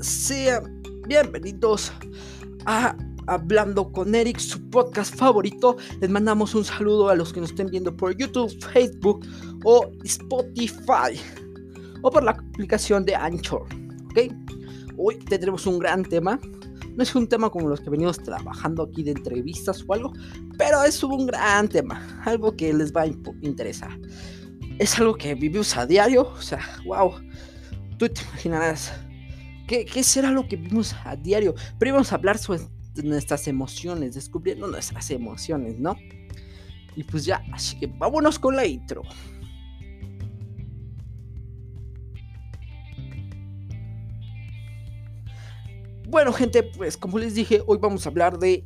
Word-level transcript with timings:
Sean 0.00 0.82
bienvenidos 1.06 1.92
a 2.64 2.96
Hablando 3.26 3.92
con 3.92 4.14
Eric, 4.14 4.38
su 4.38 4.70
podcast 4.70 5.14
favorito. 5.14 5.76
Les 6.00 6.08
mandamos 6.08 6.54
un 6.54 6.64
saludo 6.64 7.10
a 7.10 7.14
los 7.14 7.34
que 7.34 7.42
nos 7.42 7.50
estén 7.50 7.66
viendo 7.66 7.94
por 7.94 8.16
YouTube, 8.16 8.50
Facebook 8.72 9.26
o 9.62 9.90
Spotify 10.04 11.20
o 12.00 12.10
por 12.10 12.24
la 12.24 12.30
aplicación 12.30 13.04
de 13.04 13.14
Anchor. 13.14 13.66
¿Ok? 14.06 14.32
Hoy 14.96 15.18
tendremos 15.18 15.66
un 15.66 15.80
gran 15.80 16.02
tema. 16.02 16.40
No 16.96 17.02
es 17.02 17.14
un 17.14 17.28
tema 17.28 17.50
como 17.50 17.68
los 17.68 17.82
que 17.82 17.90
venimos 17.90 18.16
trabajando 18.18 18.84
aquí 18.84 19.02
de 19.02 19.10
entrevistas 19.10 19.84
o 19.86 19.92
algo, 19.92 20.14
pero 20.56 20.82
es 20.82 21.04
un 21.04 21.26
gran 21.26 21.68
tema, 21.68 22.22
algo 22.24 22.56
que 22.56 22.72
les 22.72 22.90
va 22.90 23.02
a 23.02 23.06
interesar. 23.42 24.00
Es 24.78 24.98
algo 24.98 25.14
que 25.14 25.34
vivimos 25.34 25.76
a 25.76 25.84
diario, 25.84 26.22
o 26.22 26.40
sea, 26.40 26.60
wow 26.86 27.12
Tú 27.98 28.06
te 28.10 28.20
imaginarás, 28.22 28.92
¿qué, 29.66 30.02
será 30.02 30.30
lo 30.30 30.46
que 30.46 30.56
vimos 30.56 30.94
a 31.04 31.16
diario? 31.16 31.54
Pero 31.78 31.92
vamos 31.92 32.12
a 32.12 32.16
hablar 32.16 32.38
sobre 32.38 32.60
nuestras 33.02 33.46
emociones, 33.48 34.14
descubriendo 34.14 34.66
nuestras 34.66 35.10
emociones, 35.10 35.78
¿no? 35.78 35.96
Y 36.94 37.04
pues 37.04 37.24
ya, 37.24 37.42
así 37.52 37.78
que 37.78 37.86
vámonos 37.86 38.38
con 38.38 38.56
la 38.56 38.66
intro. 38.66 39.02
Bueno, 46.08 46.32
gente, 46.32 46.62
pues 46.62 46.96
como 46.96 47.18
les 47.18 47.34
dije, 47.34 47.62
hoy 47.66 47.78
vamos 47.78 48.06
a 48.06 48.10
hablar 48.10 48.38
de 48.38 48.64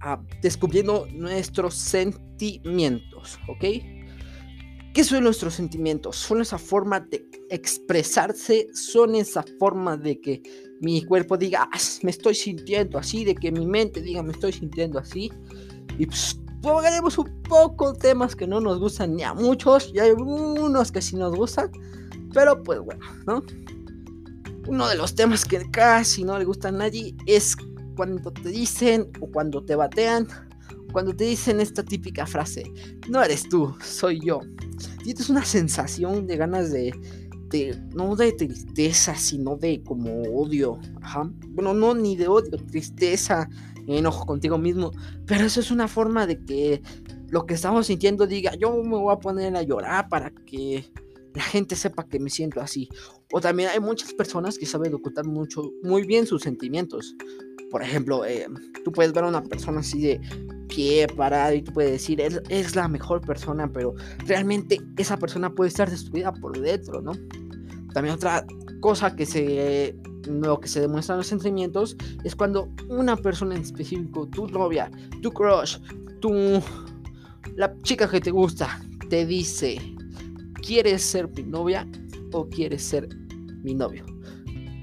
ah, 0.00 0.20
descubriendo 0.42 1.06
nuestros 1.12 1.74
sentimientos, 1.74 3.38
¿ok? 3.48 3.64
¿Qué 4.92 5.04
son 5.04 5.24
nuestros 5.24 5.54
sentimientos? 5.54 6.16
Son 6.16 6.42
esa 6.42 6.58
forma 6.58 7.00
de 7.00 7.30
expresarse, 7.54 8.68
son 8.72 9.14
esa 9.14 9.44
forma 9.58 9.96
de 9.96 10.20
que 10.20 10.42
mi 10.80 11.04
cuerpo 11.04 11.36
diga, 11.36 11.68
ah, 11.70 11.78
me 12.02 12.10
estoy 12.10 12.34
sintiendo 12.34 12.98
así, 12.98 13.24
de 13.24 13.34
que 13.34 13.52
mi 13.52 13.66
mente 13.66 14.00
diga, 14.00 14.22
me 14.22 14.32
estoy 14.32 14.52
sintiendo 14.52 14.98
así. 14.98 15.30
Y 15.98 16.06
pues 16.06 16.38
un 17.18 17.42
poco 17.42 17.92
temas 17.92 18.34
que 18.34 18.46
no 18.46 18.60
nos 18.60 18.78
gustan 18.78 19.16
ni 19.16 19.22
a 19.22 19.34
muchos, 19.34 19.90
y 19.94 19.98
hay 19.98 20.12
unos 20.12 20.90
que 20.90 21.02
sí 21.02 21.16
nos 21.16 21.34
gustan, 21.34 21.70
pero 22.32 22.62
pues 22.62 22.80
bueno, 22.80 23.04
¿no? 23.26 23.42
Uno 24.68 24.88
de 24.88 24.94
los 24.94 25.14
temas 25.14 25.44
que 25.44 25.68
casi 25.70 26.24
no 26.24 26.38
le 26.38 26.44
gustan 26.44 26.76
a 26.76 26.78
nadie 26.78 27.14
es 27.26 27.56
cuando 27.96 28.32
te 28.32 28.48
dicen 28.48 29.10
o 29.20 29.26
cuando 29.26 29.62
te 29.64 29.74
batean 29.74 30.28
cuando 30.92 31.16
te 31.16 31.24
dicen 31.24 31.60
esta 31.60 31.82
típica 31.82 32.26
frase, 32.26 32.70
no 33.08 33.22
eres 33.22 33.48
tú, 33.48 33.74
soy 33.82 34.20
yo. 34.20 34.40
Tienes 35.02 35.30
una 35.30 35.44
sensación 35.44 36.26
de 36.26 36.36
ganas 36.36 36.70
de, 36.70 36.92
no 37.94 38.16
de 38.16 38.32
tristeza, 38.32 39.14
sino 39.14 39.56
de 39.56 39.82
como 39.82 40.22
odio. 40.22 40.78
Bueno, 41.48 41.74
no 41.74 41.94
ni 41.94 42.16
de 42.16 42.28
odio, 42.28 42.56
tristeza, 42.70 43.48
enojo 43.86 44.26
contigo 44.26 44.58
mismo. 44.58 44.92
Pero 45.26 45.44
eso 45.44 45.60
es 45.60 45.70
una 45.70 45.88
forma 45.88 46.26
de 46.26 46.42
que 46.44 46.82
lo 47.28 47.46
que 47.46 47.54
estamos 47.54 47.86
sintiendo 47.86 48.26
diga, 48.26 48.54
yo 48.56 48.72
me 48.82 48.96
voy 48.96 49.12
a 49.12 49.18
poner 49.18 49.56
a 49.56 49.62
llorar 49.62 50.08
para 50.08 50.30
que 50.30 50.84
la 51.34 51.42
gente 51.42 51.76
sepa 51.76 52.06
que 52.06 52.18
me 52.18 52.30
siento 52.30 52.60
así. 52.60 52.88
O 53.32 53.40
también 53.40 53.70
hay 53.70 53.80
muchas 53.80 54.12
personas 54.12 54.58
que 54.58 54.66
saben 54.66 54.94
ocultar 54.94 55.24
mucho, 55.24 55.70
muy 55.82 56.06
bien 56.06 56.26
sus 56.26 56.42
sentimientos. 56.42 57.14
Por 57.70 57.82
ejemplo, 57.82 58.26
eh, 58.26 58.46
tú 58.84 58.92
puedes 58.92 59.14
ver 59.14 59.24
a 59.24 59.28
una 59.28 59.42
persona 59.42 59.80
así 59.80 60.02
de 60.02 60.20
pie 60.68 61.06
parado 61.06 61.54
y 61.54 61.62
tú 61.62 61.72
puedes 61.72 61.92
decir, 61.92 62.20
es, 62.20 62.40
es 62.50 62.76
la 62.76 62.86
mejor 62.86 63.22
persona, 63.22 63.70
pero 63.72 63.94
realmente 64.26 64.78
esa 64.98 65.16
persona 65.16 65.54
puede 65.54 65.68
estar 65.68 65.90
destruida 65.90 66.32
por 66.32 66.58
dentro, 66.60 67.00
¿no? 67.00 67.12
También 67.92 68.14
otra 68.14 68.44
cosa 68.80 69.14
que 69.14 69.26
se 69.26 69.96
lo 70.26 70.60
que 70.60 70.68
se 70.68 70.80
demuestra 70.80 71.14
en 71.14 71.18
los 71.18 71.26
sentimientos 71.26 71.96
es 72.24 72.36
cuando 72.36 72.68
una 72.88 73.16
persona 73.16 73.56
en 73.56 73.62
específico, 73.62 74.28
tu 74.28 74.46
novia, 74.46 74.90
tu 75.20 75.32
crush, 75.32 75.78
tu 76.20 76.62
la 77.56 77.74
chica 77.82 78.08
que 78.08 78.20
te 78.20 78.30
gusta, 78.30 78.80
te 79.10 79.26
dice, 79.26 79.80
¿quieres 80.62 81.02
ser 81.02 81.28
mi 81.28 81.42
novia 81.42 81.86
o 82.32 82.48
quieres 82.48 82.82
ser 82.82 83.08
mi 83.62 83.74
novio? 83.74 84.04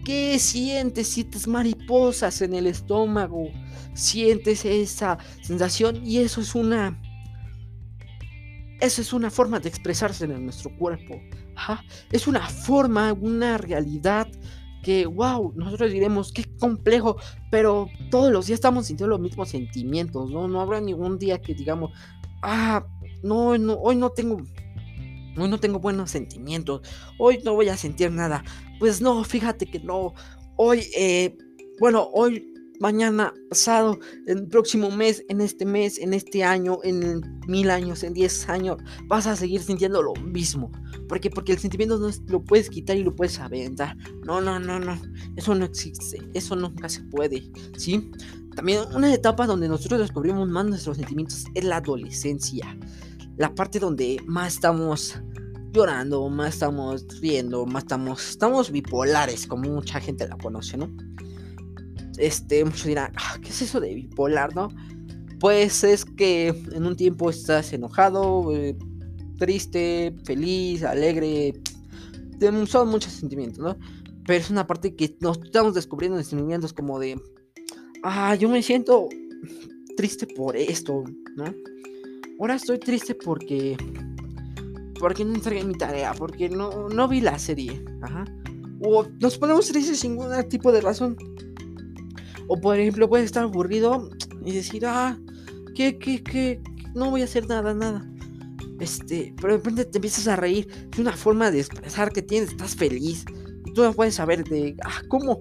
¿Qué 0.05 0.37
sientes? 0.39 1.07
Sientes 1.07 1.47
mariposas 1.47 2.41
en 2.41 2.53
el 2.53 2.67
estómago, 2.67 3.49
sientes 3.93 4.65
esa 4.65 5.17
sensación 5.41 6.05
y 6.05 6.17
eso 6.17 6.41
es 6.41 6.55
una 6.55 6.99
eso 8.81 9.01
es 9.01 9.11
una 9.11 9.29
forma 9.29 9.59
de 9.59 9.67
expresarse 9.67 10.23
en 10.23 10.45
nuestro 10.45 10.73
cuerpo. 10.77 11.19
Es 12.11 12.27
una 12.27 12.47
forma, 12.47 13.13
una 13.13 13.57
realidad 13.57 14.27
que, 14.83 15.05
wow, 15.05 15.53
nosotros 15.55 15.91
diremos, 15.91 16.31
qué 16.31 16.45
complejo, 16.57 17.17
pero 17.51 17.87
todos 18.09 18.31
los 18.31 18.47
días 18.47 18.57
estamos 18.57 18.87
sintiendo 18.87 19.17
los 19.17 19.19
mismos 19.19 19.49
sentimientos, 19.49 20.31
¿no? 20.31 20.47
No 20.47 20.61
habrá 20.61 20.79
ningún 20.79 21.19
día 21.19 21.41
que 21.41 21.53
digamos, 21.53 21.91
ah, 22.41 22.85
no, 23.23 23.57
no 23.57 23.73
hoy 23.73 23.95
no 23.95 24.09
tengo 24.11 24.37
Hoy 25.37 25.47
no 25.47 25.59
tengo 25.59 25.79
buenos 25.79 26.11
sentimientos. 26.11 26.81
Hoy 27.17 27.39
no 27.43 27.53
voy 27.53 27.69
a 27.69 27.77
sentir 27.77 28.11
nada. 28.11 28.43
Pues 28.79 29.01
no, 29.01 29.23
fíjate 29.23 29.65
que 29.65 29.79
no. 29.79 30.13
Hoy, 30.57 30.85
eh, 30.97 31.37
bueno, 31.79 32.09
hoy, 32.13 32.53
mañana, 32.79 33.33
pasado, 33.49 33.99
el 34.27 34.47
próximo 34.47 34.91
mes, 34.91 35.23
en 35.29 35.41
este 35.41 35.65
mes, 35.65 35.97
en 35.97 36.13
este 36.13 36.43
año, 36.43 36.79
en 36.83 37.21
mil 37.47 37.69
años, 37.69 38.03
en 38.03 38.13
diez 38.13 38.49
años, 38.49 38.77
vas 39.05 39.27
a 39.27 39.35
seguir 39.35 39.61
sintiendo 39.61 40.01
lo 40.01 40.13
mismo. 40.15 40.71
¿Por 41.09 41.19
qué? 41.19 41.29
Porque 41.29 41.51
el 41.51 41.59
sentimiento 41.59 41.97
no 41.97 42.09
lo 42.27 42.41
puedes 42.41 42.69
quitar 42.69 42.95
y 42.95 43.03
lo 43.03 43.13
puedes 43.13 43.37
aventar. 43.39 43.97
No, 44.25 44.39
no, 44.39 44.59
no, 44.59 44.79
no. 44.79 44.97
Eso 45.35 45.53
no 45.55 45.65
existe. 45.65 46.25
Eso 46.33 46.55
nunca 46.55 46.87
se 46.87 47.01
puede. 47.01 47.51
¿Sí? 47.75 48.09
También 48.55 48.83
una 48.95 49.13
etapa 49.13 49.45
donde 49.45 49.67
nosotros 49.67 49.99
descubrimos 49.99 50.47
más 50.47 50.65
nuestros 50.65 50.95
sentimientos 50.95 51.43
es 51.53 51.63
la 51.65 51.77
adolescencia 51.77 52.77
la 53.39 53.55
parte 53.55 53.79
donde 53.79 54.21
más 54.27 54.55
estamos 54.55 55.17
llorando, 55.71 56.27
más 56.27 56.55
estamos 56.55 57.05
riendo, 57.21 57.65
más 57.65 57.83
estamos, 57.83 58.31
estamos 58.31 58.69
bipolares, 58.69 59.47
como 59.47 59.69
mucha 59.69 60.01
gente 60.01 60.27
la 60.27 60.37
conoce, 60.37 60.75
¿no? 60.75 60.89
Este, 62.17 62.65
muchos 62.65 62.83
dirán, 62.83 63.13
ah, 63.15 63.37
¿qué 63.41 63.47
es 63.47 63.61
eso 63.61 63.79
de 63.79 63.93
bipolar, 63.93 64.53
no? 64.57 64.67
Pues 65.39 65.85
es 65.85 66.03
que 66.03 66.49
en 66.49 66.85
un 66.85 66.97
tiempo 66.97 67.29
estás 67.29 67.71
enojado, 67.71 68.53
eh, 68.53 68.77
triste, 69.39 70.13
feliz, 70.25 70.83
alegre, 70.83 71.59
son 72.67 72.89
muchos 72.89 73.13
sentimientos, 73.13 73.59
¿no? 73.59 73.77
Pero 74.25 74.39
es 74.39 74.49
una 74.49 74.67
parte 74.67 74.95
que 74.95 75.17
nos 75.21 75.39
estamos 75.43 75.73
descubriendo 75.73 76.17
en 76.17 76.23
sentimientos 76.23 76.73
como 76.73 76.99
de, 76.99 77.19
ah, 78.03 78.35
yo 78.35 78.49
me 78.49 78.61
siento 78.61 79.09
triste 79.97 80.27
por 80.27 80.55
esto, 80.55 81.03
¿no? 81.35 81.45
Ahora 82.39 82.55
estoy 82.55 82.79
triste 82.79 83.15
porque. 83.15 83.75
Porque 84.99 85.25
no 85.25 85.35
entregué 85.35 85.63
mi 85.65 85.73
tarea. 85.73 86.13
Porque 86.13 86.47
no, 86.47 86.87
no 86.87 87.07
vi 87.07 87.19
la 87.19 87.37
serie. 87.37 87.83
Ajá. 88.01 88.25
O 88.81 89.05
nos 89.19 89.37
ponemos 89.37 89.67
tristes 89.67 89.99
sin 89.99 90.11
ningún 90.15 90.31
tipo 90.47 90.71
de 90.71 90.81
razón. 90.81 91.17
O 92.47 92.59
por 92.59 92.79
ejemplo, 92.79 93.09
puedes 93.09 93.25
estar 93.25 93.43
aburrido 93.43 94.09
y 94.45 94.53
decir, 94.53 94.85
ah, 94.85 95.19
que, 95.75 95.99
que, 95.99 96.23
que, 96.23 96.61
no 96.95 97.09
voy 97.09 97.21
a 97.21 97.25
hacer 97.25 97.45
nada, 97.47 97.73
nada. 97.73 98.09
Este, 98.79 99.33
pero 99.37 99.53
de 99.53 99.57
repente 99.57 99.85
te 99.85 99.97
empiezas 99.97 100.27
a 100.27 100.35
reír. 100.35 100.67
Es 100.91 100.99
una 100.99 101.15
forma 101.15 101.51
de 101.51 101.59
expresar 101.59 102.11
que 102.11 102.21
tienes, 102.21 102.49
estás 102.49 102.75
feliz. 102.75 103.25
Y 103.65 103.73
tú 103.73 103.83
no 103.83 103.93
puedes 103.93 104.15
saber 104.15 104.43
de, 104.43 104.75
ah, 104.85 105.01
¿cómo, 105.07 105.39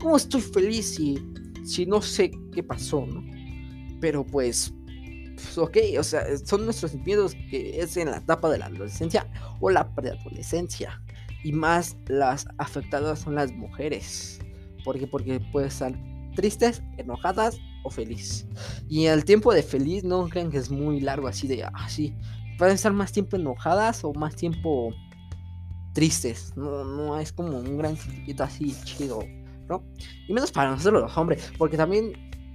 cómo 0.00 0.16
estoy 0.16 0.40
feliz 0.40 0.94
si, 0.94 1.18
si 1.64 1.86
no 1.86 2.00
sé 2.02 2.30
qué 2.52 2.62
pasó, 2.62 3.04
¿no? 3.06 3.22
Pero 4.00 4.24
pues 4.24 4.72
pues, 5.38 5.56
ok, 5.56 5.76
o 5.98 6.02
sea, 6.02 6.24
son 6.44 6.64
nuestros 6.64 6.90
sentimientos 6.90 7.36
que 7.48 7.80
es 7.80 7.96
en 7.96 8.10
la 8.10 8.16
etapa 8.16 8.50
de 8.50 8.58
la 8.58 8.66
adolescencia 8.66 9.30
o 9.60 9.70
la 9.70 9.94
preadolescencia. 9.94 11.00
Y 11.44 11.52
más 11.52 11.96
las 12.08 12.46
afectadas 12.58 13.20
son 13.20 13.36
las 13.36 13.52
mujeres. 13.52 14.40
¿Por 14.84 14.98
qué? 14.98 15.06
Porque 15.06 15.38
pueden 15.52 15.68
estar 15.68 15.94
tristes, 16.34 16.82
enojadas 16.96 17.60
o 17.84 17.90
felices. 17.90 18.46
Y 18.88 19.04
el 19.06 19.24
tiempo 19.24 19.54
de 19.54 19.62
feliz 19.62 20.02
no 20.02 20.28
crean 20.28 20.50
que 20.50 20.58
es 20.58 20.70
muy 20.70 21.00
largo 21.00 21.28
así 21.28 21.46
de 21.46 21.62
así. 21.72 22.14
Ah, 22.16 22.37
pueden 22.58 22.74
estar 22.74 22.92
más 22.92 23.12
tiempo 23.12 23.36
enojadas 23.36 24.04
o 24.04 24.12
más 24.12 24.34
tiempo 24.36 24.92
tristes. 25.94 26.52
No, 26.56 26.84
no 26.84 27.18
es 27.18 27.32
como 27.32 27.58
un 27.58 27.78
gran 27.78 27.96
sentimiento 27.96 28.44
así 28.44 28.74
chido, 28.84 29.20
¿no? 29.68 29.84
Y 30.28 30.32
menos 30.32 30.52
para 30.52 30.72
nosotros 30.72 31.02
los 31.02 31.16
hombres. 31.16 31.50
Porque 31.56 31.76
también 31.76 32.12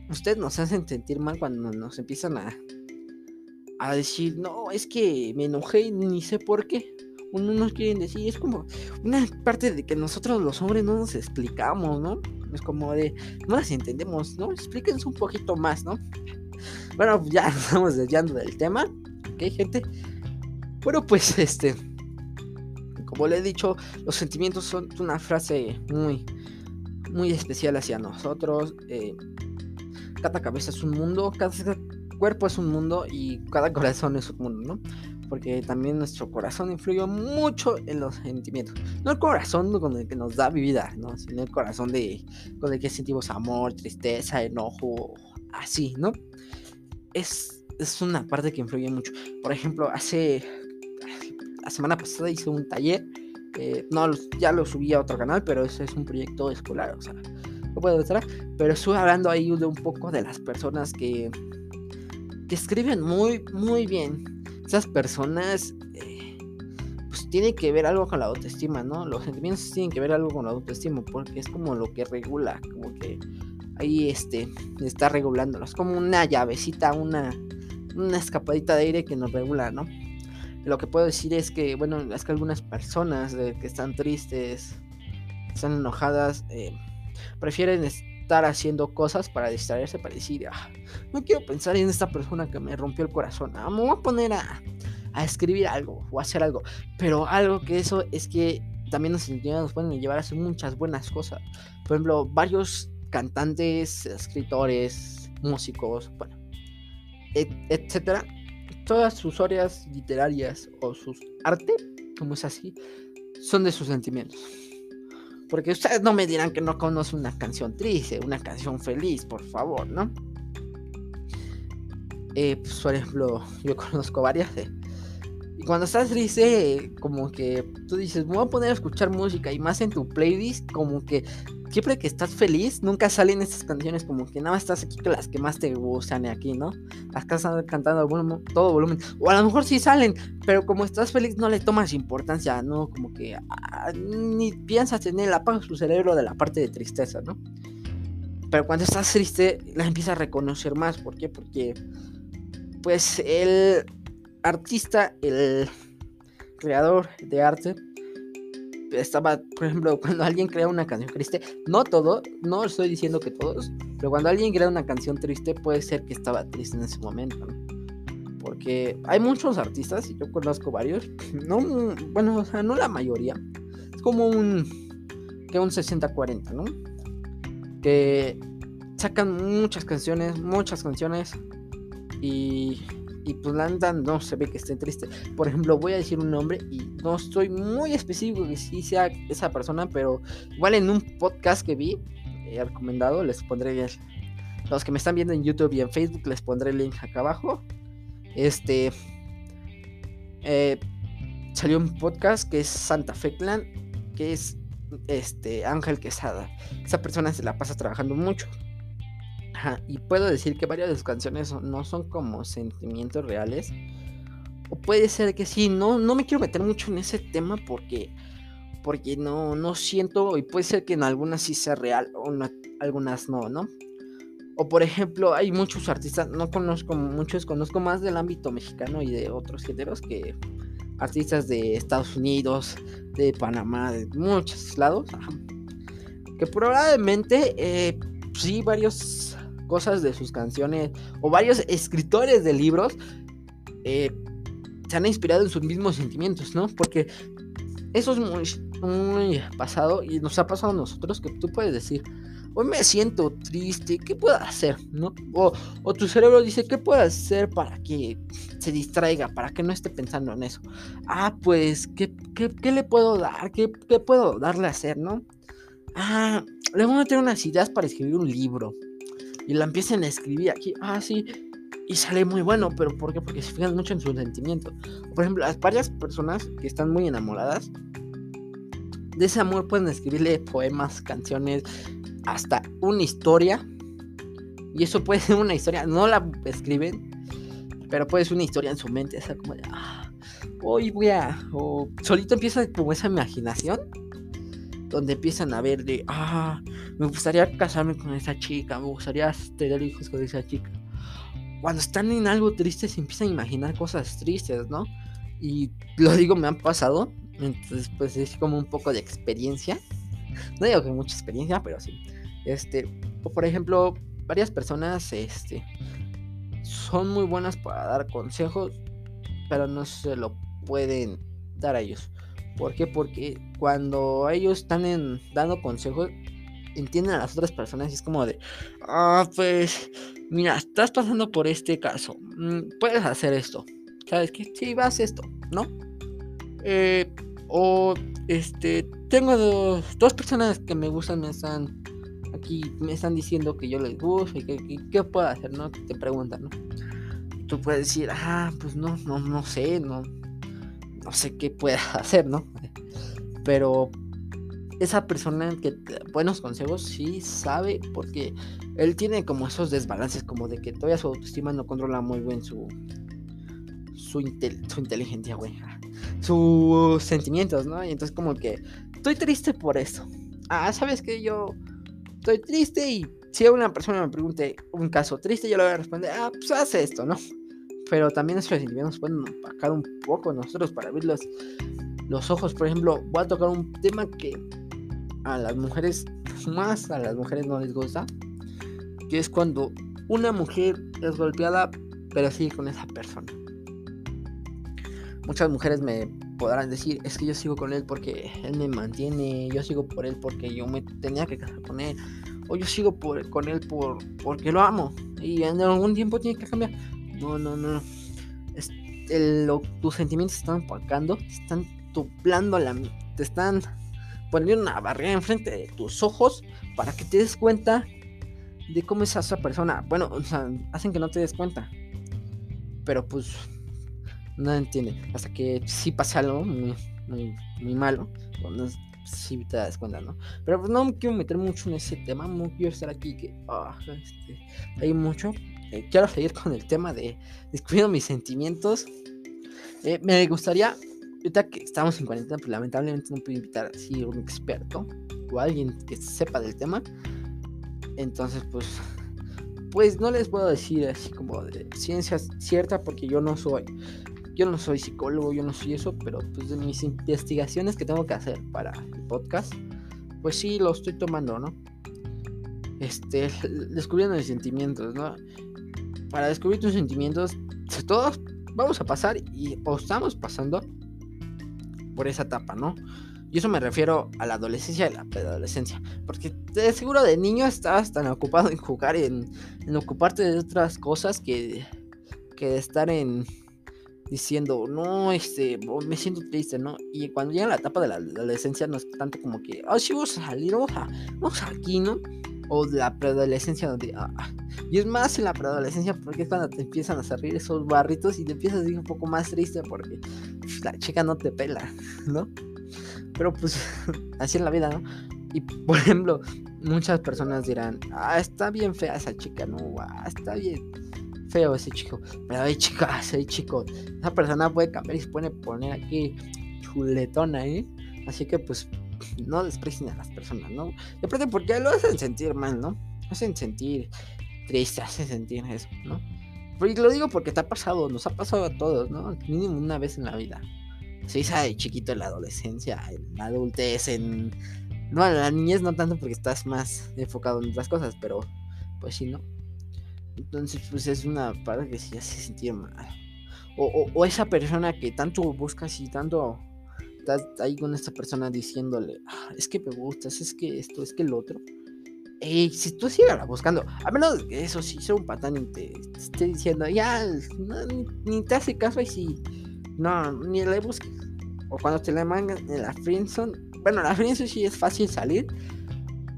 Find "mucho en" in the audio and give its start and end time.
37.05-37.99, 216.61-216.97, 273.75-273.99, 431.37-431.75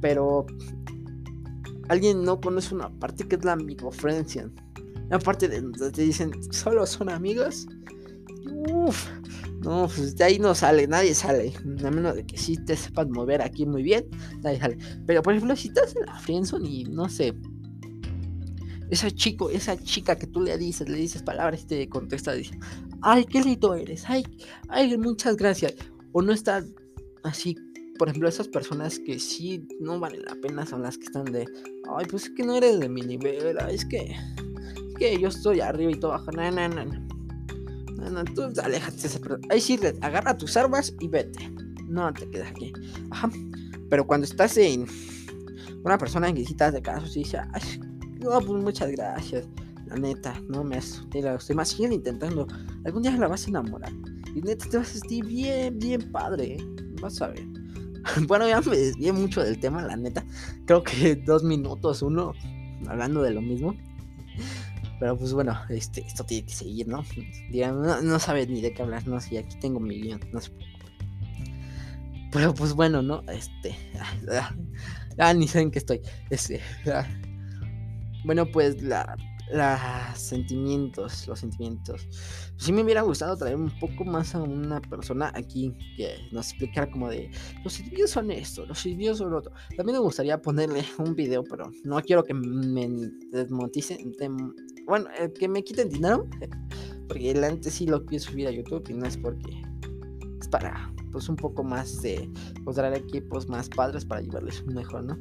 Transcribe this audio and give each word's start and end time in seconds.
pero 0.01 0.45
alguien 1.89 2.23
no 2.23 2.39
conoce 2.39 2.75
una 2.75 2.89
parte 2.99 3.27
que 3.27 3.35
es 3.35 3.43
la 3.43 3.53
amigo 3.53 3.91
friendzone. 3.91 4.51
Una 5.07 5.19
parte 5.19 5.47
de 5.47 5.61
donde 5.61 5.91
te 5.91 6.03
dicen, 6.03 6.31
solo 6.53 6.85
son 6.85 7.09
amigos. 7.09 7.67
Uff, 8.69 9.07
no, 9.65 9.87
pues 9.87 10.15
de 10.15 10.23
ahí 10.23 10.39
no 10.39 10.53
sale, 10.53 10.87
nadie 10.87 11.15
sale. 11.15 11.51
A 11.83 11.91
menos 11.91 12.15
de 12.15 12.25
que 12.25 12.37
sí 12.37 12.55
te 12.57 12.77
sepas 12.77 13.07
mover 13.09 13.41
aquí 13.41 13.65
muy 13.65 13.81
bien, 13.81 14.05
nadie 14.43 14.59
sale. 14.59 14.77
Pero 15.07 15.23
por 15.23 15.33
ejemplo, 15.33 15.55
si 15.55 15.69
estás 15.69 15.95
en 15.95 16.05
la 16.05 16.19
friendzone 16.19 16.69
y 16.69 16.83
no 16.85 17.09
sé, 17.09 17.33
esa 18.91 19.09
chico, 19.09 19.49
esa 19.49 19.75
chica 19.77 20.15
que 20.15 20.27
tú 20.27 20.41
le 20.41 20.55
dices, 20.59 20.87
le 20.87 20.97
dices 20.97 21.23
palabras 21.23 21.63
y 21.63 21.65
te 21.65 21.89
contesta, 21.89 22.33
dice, 22.33 22.59
ay, 23.01 23.25
qué 23.25 23.41
lindo 23.41 23.73
eres, 23.73 24.03
ay, 24.07 24.23
ay, 24.69 24.95
muchas 24.97 25.35
gracias. 25.35 25.73
O 26.11 26.21
no 26.21 26.31
está 26.31 26.63
así, 27.23 27.57
por 27.97 28.09
ejemplo, 28.09 28.29
esas 28.29 28.47
personas 28.47 28.99
que 28.99 29.17
sí 29.17 29.67
no 29.79 29.99
valen 29.99 30.25
la 30.25 30.35
pena 30.35 30.65
son 30.67 30.83
las 30.83 30.99
que 30.99 31.05
están 31.05 31.25
de, 31.25 31.47
ay, 31.97 32.05
pues 32.09 32.25
es 32.25 32.29
que 32.29 32.43
no 32.43 32.55
eres 32.55 32.79
de 32.79 32.87
mi 32.87 33.01
nivel, 33.01 33.57
es 33.71 33.83
que, 33.85 33.97
es 33.97 34.95
que 34.99 35.19
yo 35.19 35.29
estoy 35.29 35.61
arriba 35.61 35.91
y 35.91 35.99
todo 35.99 36.13
abajo, 36.13 36.31
no, 36.31 36.51
no, 36.51 36.69
no. 36.69 37.04
No, 38.05 38.23
no, 38.23 38.23
tú 38.25 38.43
aléjate 38.61 39.09
Ahí 39.49 39.59
sí, 39.59 39.79
agarra 40.01 40.37
tus 40.37 40.55
armas 40.57 40.93
y 40.99 41.07
vete. 41.07 41.49
No 41.87 42.13
te 42.13 42.29
quedas 42.29 42.51
aquí. 42.51 42.71
Ajá. 43.09 43.29
Pero 43.89 44.05
cuando 44.05 44.25
estás 44.25 44.57
en 44.57 44.85
una 45.83 45.97
persona 45.97 46.29
en 46.29 46.35
visitas 46.35 46.73
de 46.73 46.81
casos 46.81 47.15
y 47.15 47.19
dice, 47.19 47.39
ay, 47.53 47.79
no, 48.19 48.39
pues 48.41 48.63
muchas 48.63 48.91
gracias. 48.91 49.47
La 49.87 49.95
neta, 49.95 50.39
no 50.49 50.63
me 50.63 50.77
has. 50.77 51.03
Te 51.11 51.21
la 51.21 51.35
estoy 51.35 51.55
más. 51.55 51.69
Sigue 51.69 51.93
intentando. 51.93 52.47
Algún 52.85 53.03
día 53.03 53.15
la 53.17 53.27
vas 53.27 53.45
a 53.45 53.49
enamorar. 53.49 53.91
Y 54.33 54.41
neta, 54.41 54.67
te 54.69 54.77
vas 54.77 54.89
a 54.89 54.99
sentir 54.99 55.25
bien, 55.25 55.77
bien 55.79 56.11
padre. 56.11 56.55
¿eh? 56.55 56.65
Vas 57.01 57.21
a 57.21 57.27
ver. 57.27 57.45
bueno, 58.27 58.47
ya 58.47 58.61
me 58.61 58.77
desvié 58.77 59.11
mucho 59.11 59.43
del 59.43 59.59
tema, 59.59 59.81
la 59.83 59.95
neta. 59.95 60.25
Creo 60.65 60.83
que 60.83 61.15
dos 61.15 61.43
minutos, 61.43 62.01
uno, 62.01 62.33
hablando 62.87 63.21
de 63.21 63.31
lo 63.31 63.41
mismo. 63.41 63.75
Pero 64.99 65.17
pues 65.17 65.33
bueno, 65.33 65.59
este, 65.69 66.01
esto 66.01 66.23
tiene 66.23 66.47
que 66.47 66.53
seguir, 66.53 66.87
¿no? 66.87 67.03
no, 67.51 68.01
no 68.01 68.19
sabes 68.19 68.47
ni 68.47 68.61
de 68.61 68.73
qué 68.73 68.81
hablar, 68.81 69.05
no 69.07 69.19
sé, 69.19 69.37
aquí 69.39 69.57
tengo 69.59 69.79
mi 69.79 70.01
guion, 70.01 70.21
no 70.31 70.39
sé. 70.39 70.51
Pero 72.31 72.53
pues 72.53 72.73
bueno, 72.73 73.01
¿no? 73.01 73.21
Este. 73.29 73.75
Ah, 75.17 75.33
ni 75.33 75.47
saben 75.47 75.71
que 75.71 75.79
estoy. 75.79 76.01
Este. 76.29 76.59
Ah. 76.85 77.05
Bueno, 78.25 78.45
pues 78.45 78.81
la 78.81 79.15
los 79.51 80.19
sentimientos, 80.19 81.27
los 81.27 81.39
sentimientos. 81.39 82.07
Sí 82.57 82.71
me 82.73 82.83
hubiera 82.83 83.01
gustado 83.01 83.37
traer 83.37 83.55
un 83.55 83.71
poco 83.79 84.05
más 84.05 84.33
a 84.35 84.41
una 84.41 84.81
persona 84.81 85.31
aquí 85.35 85.73
que 85.97 86.15
nos 86.31 86.49
explicara 86.49 86.89
como 86.89 87.09
de 87.09 87.29
los 87.63 87.73
sentimientos 87.73 88.11
son 88.11 88.31
esto, 88.31 88.65
los 88.65 88.79
sentimientos 88.79 89.19
son 89.19 89.31
lo 89.31 89.37
otro. 89.37 89.51
También 89.77 89.97
me 89.97 90.03
gustaría 90.03 90.41
ponerle 90.41 90.83
un 90.97 91.15
video, 91.15 91.43
pero 91.43 91.71
no 91.83 92.01
quiero 92.01 92.23
que 92.23 92.33
me 92.33 92.87
desmonticen, 93.31 94.13
bueno, 94.85 95.07
eh, 95.19 95.31
que 95.31 95.47
me 95.47 95.63
quiten 95.63 95.89
dinero, 95.89 96.27
porque 97.07 97.31
antes 97.31 97.73
sí 97.73 97.85
lo 97.85 98.05
quiero 98.05 98.23
subir 98.23 98.47
a 98.47 98.51
YouTube 98.51 98.89
y 98.89 98.93
no 98.93 99.05
es 99.05 99.17
porque 99.17 99.61
es 100.41 100.47
para 100.47 100.91
pues 101.11 101.29
un 101.29 101.37
poco 101.37 101.63
más 101.63 102.01
de 102.01 102.29
pues, 102.65 102.75
traer 102.75 102.93
equipos 102.95 103.47
más 103.47 103.69
padres 103.69 104.03
para 104.03 104.19
llevarles 104.19 104.65
mejor, 104.65 105.05
¿no? 105.05 105.17